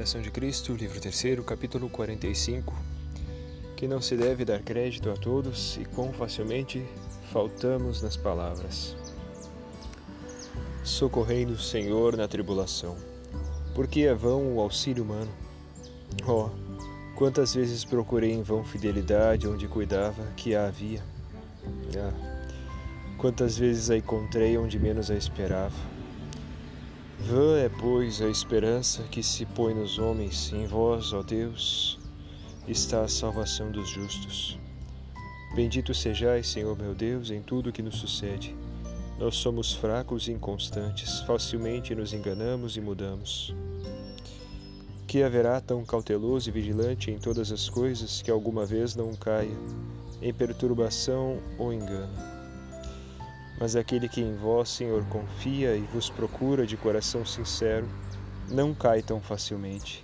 [0.00, 2.72] Imitação de Cristo, livro 3, capítulo 45,
[3.76, 6.82] que não se deve dar crédito a todos e quão facilmente
[7.30, 8.96] faltamos nas palavras.
[10.82, 12.96] Socorrendo o Senhor na tribulação,
[13.74, 15.30] porque é vão o auxílio humano.
[16.26, 16.48] Oh,
[17.14, 21.02] quantas vezes procurei em vão fidelidade onde cuidava que a havia.
[21.98, 25.99] Ah, quantas vezes a encontrei onde menos a esperava
[27.22, 31.98] Vã é, pois, a esperança que se põe nos homens, em vós, ó Deus,
[32.66, 34.58] está a salvação dos justos.
[35.54, 38.56] Bendito sejais, Senhor meu Deus, em tudo que nos sucede.
[39.18, 43.54] Nós somos fracos e inconstantes, facilmente nos enganamos e mudamos.
[45.06, 49.56] Que haverá tão cauteloso e vigilante em todas as coisas que alguma vez não caia
[50.22, 52.39] em perturbação ou engano?
[53.60, 57.86] Mas aquele que em vós, Senhor, confia e vos procura de coração sincero,
[58.48, 60.02] não cai tão facilmente.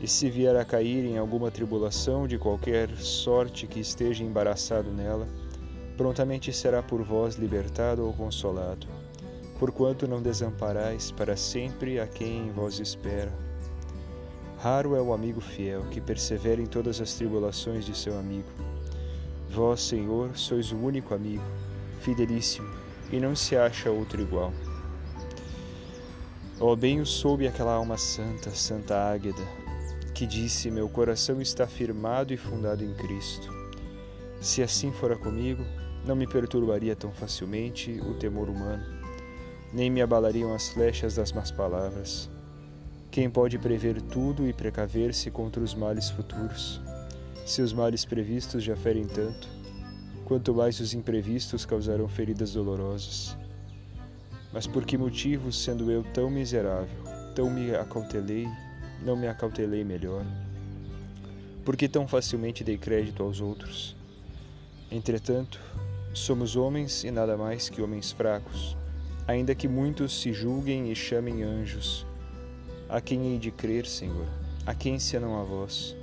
[0.00, 5.28] E se vier a cair em alguma tribulação de qualquer sorte que esteja embaraçado nela,
[5.96, 8.88] prontamente será por vós libertado ou consolado,
[9.60, 13.32] porquanto não desamparais para sempre a quem em vós espera.
[14.58, 18.48] Raro é o amigo fiel que persevera em todas as tribulações de seu amigo.
[19.48, 21.44] Vós, Senhor, sois o único amigo
[22.00, 22.68] fidelíssimo,
[23.10, 24.52] e não se acha outro igual.
[26.58, 29.42] Oh, bem o soube aquela alma santa, Santa Águeda,
[30.14, 33.52] que disse: Meu coração está firmado e fundado em Cristo.
[34.40, 35.62] Se assim fora comigo,
[36.06, 38.84] não me perturbaria tão facilmente o temor humano,
[39.72, 42.30] nem me abalariam as flechas das más palavras.
[43.10, 46.80] Quem pode prever tudo e precaver-se contra os males futuros?
[47.44, 49.48] Se os males previstos já ferem tanto,
[50.26, 53.36] quanto mais os imprevistos causarão feridas dolorosas.
[54.52, 56.98] Mas por que motivo, sendo eu tão miserável,
[57.32, 58.48] tão me acautelei,
[59.04, 60.26] não me acautelei melhor?
[61.64, 63.94] Por que tão facilmente dei crédito aos outros?
[64.90, 65.60] Entretanto,
[66.12, 68.76] somos homens e nada mais que homens fracos,
[69.28, 72.04] ainda que muitos se julguem e chamem anjos.
[72.88, 74.26] A quem hei de crer, Senhor?
[74.66, 75.94] A quem senão a vós?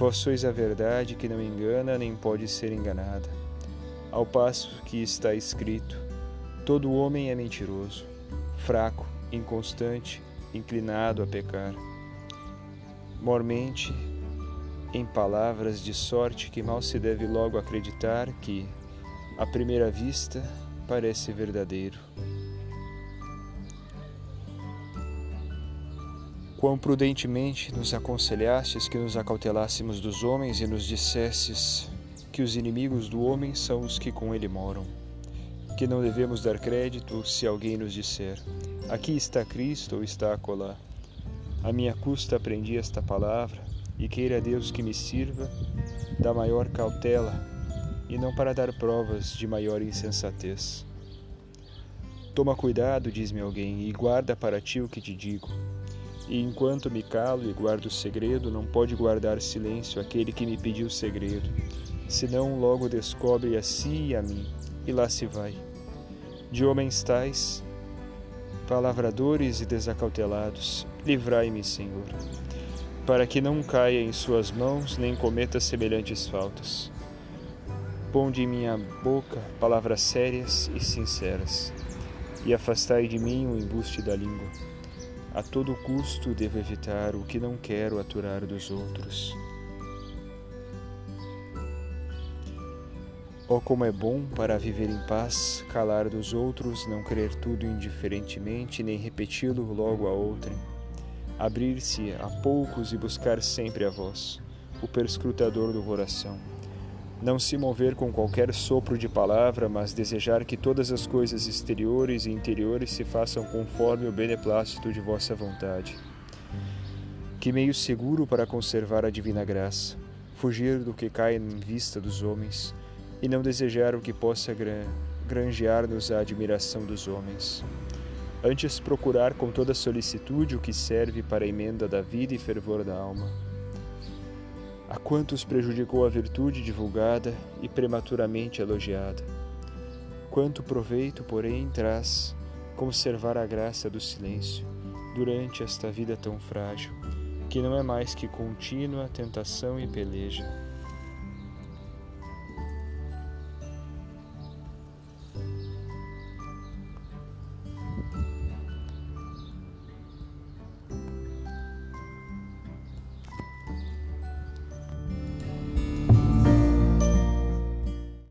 [0.00, 3.28] Vós sois a verdade que não engana nem pode ser enganada.
[4.10, 5.94] Ao passo que está escrito:
[6.64, 8.06] todo homem é mentiroso,
[8.56, 10.22] fraco, inconstante,
[10.54, 11.74] inclinado a pecar.
[13.20, 13.92] Mormente
[14.94, 18.66] em palavras de sorte que mal se deve logo acreditar que,
[19.36, 20.42] à primeira vista,
[20.88, 21.98] parece verdadeiro.
[26.60, 31.88] Quão prudentemente nos aconselhastes que nos acautelássemos dos homens e nos dissesses
[32.30, 34.84] que os inimigos do homem são os que com ele moram.
[35.78, 38.38] Que não devemos dar crédito se alguém nos disser:
[38.90, 40.76] Aqui está Cristo ou está acolá.
[41.64, 43.62] A minha custa aprendi esta palavra
[43.98, 45.50] e queira Deus que me sirva
[46.18, 47.42] da maior cautela
[48.06, 50.84] e não para dar provas de maior insensatez.
[52.34, 55.48] Toma cuidado, diz-me alguém, e guarda para ti o que te digo
[56.30, 60.56] e enquanto me calo e guardo o segredo, não pode guardar silêncio aquele que me
[60.56, 61.50] pediu o segredo,
[62.08, 64.46] senão logo descobre a si e a mim,
[64.86, 65.52] e lá se vai.
[66.48, 67.64] De homens tais,
[68.68, 72.06] palavradores e desacautelados, livrai-me, Senhor,
[73.04, 76.92] para que não caia em suas mãos nem cometa semelhantes faltas.
[78.12, 81.72] Ponde em minha boca palavras sérias e sinceras,
[82.46, 84.48] e afastai de mim o embuste da língua
[85.34, 89.34] a todo custo devo evitar o que não quero aturar dos outros.
[93.48, 98.82] Oh, como é bom para viver em paz, calar dos outros, não crer tudo indiferentemente,
[98.82, 100.56] nem repeti-lo logo a outrem.
[101.38, 104.40] Abrir-se a poucos e buscar sempre a voz,
[104.82, 106.38] o perscrutador do coração
[107.22, 112.24] não se mover com qualquer sopro de palavra, mas desejar que todas as coisas exteriores
[112.24, 115.98] e interiores se façam conforme o beneplácito de vossa vontade.
[117.38, 119.98] Que meio seguro para conservar a divina graça,
[120.36, 122.74] fugir do que cai em vista dos homens
[123.20, 124.56] e não desejar o que possa
[125.26, 127.62] granjear-nos a admiração dos homens.
[128.42, 132.82] Antes procurar com toda solicitude o que serve para a emenda da vida e fervor
[132.82, 133.49] da alma
[134.90, 137.32] a quantos prejudicou a virtude divulgada
[137.62, 139.24] e prematuramente elogiada.
[140.32, 142.34] Quanto proveito, porém, traz
[142.74, 144.66] conservar a graça do silêncio
[145.14, 146.92] durante esta vida tão frágil,
[147.48, 150.44] que não é mais que contínua tentação e peleja.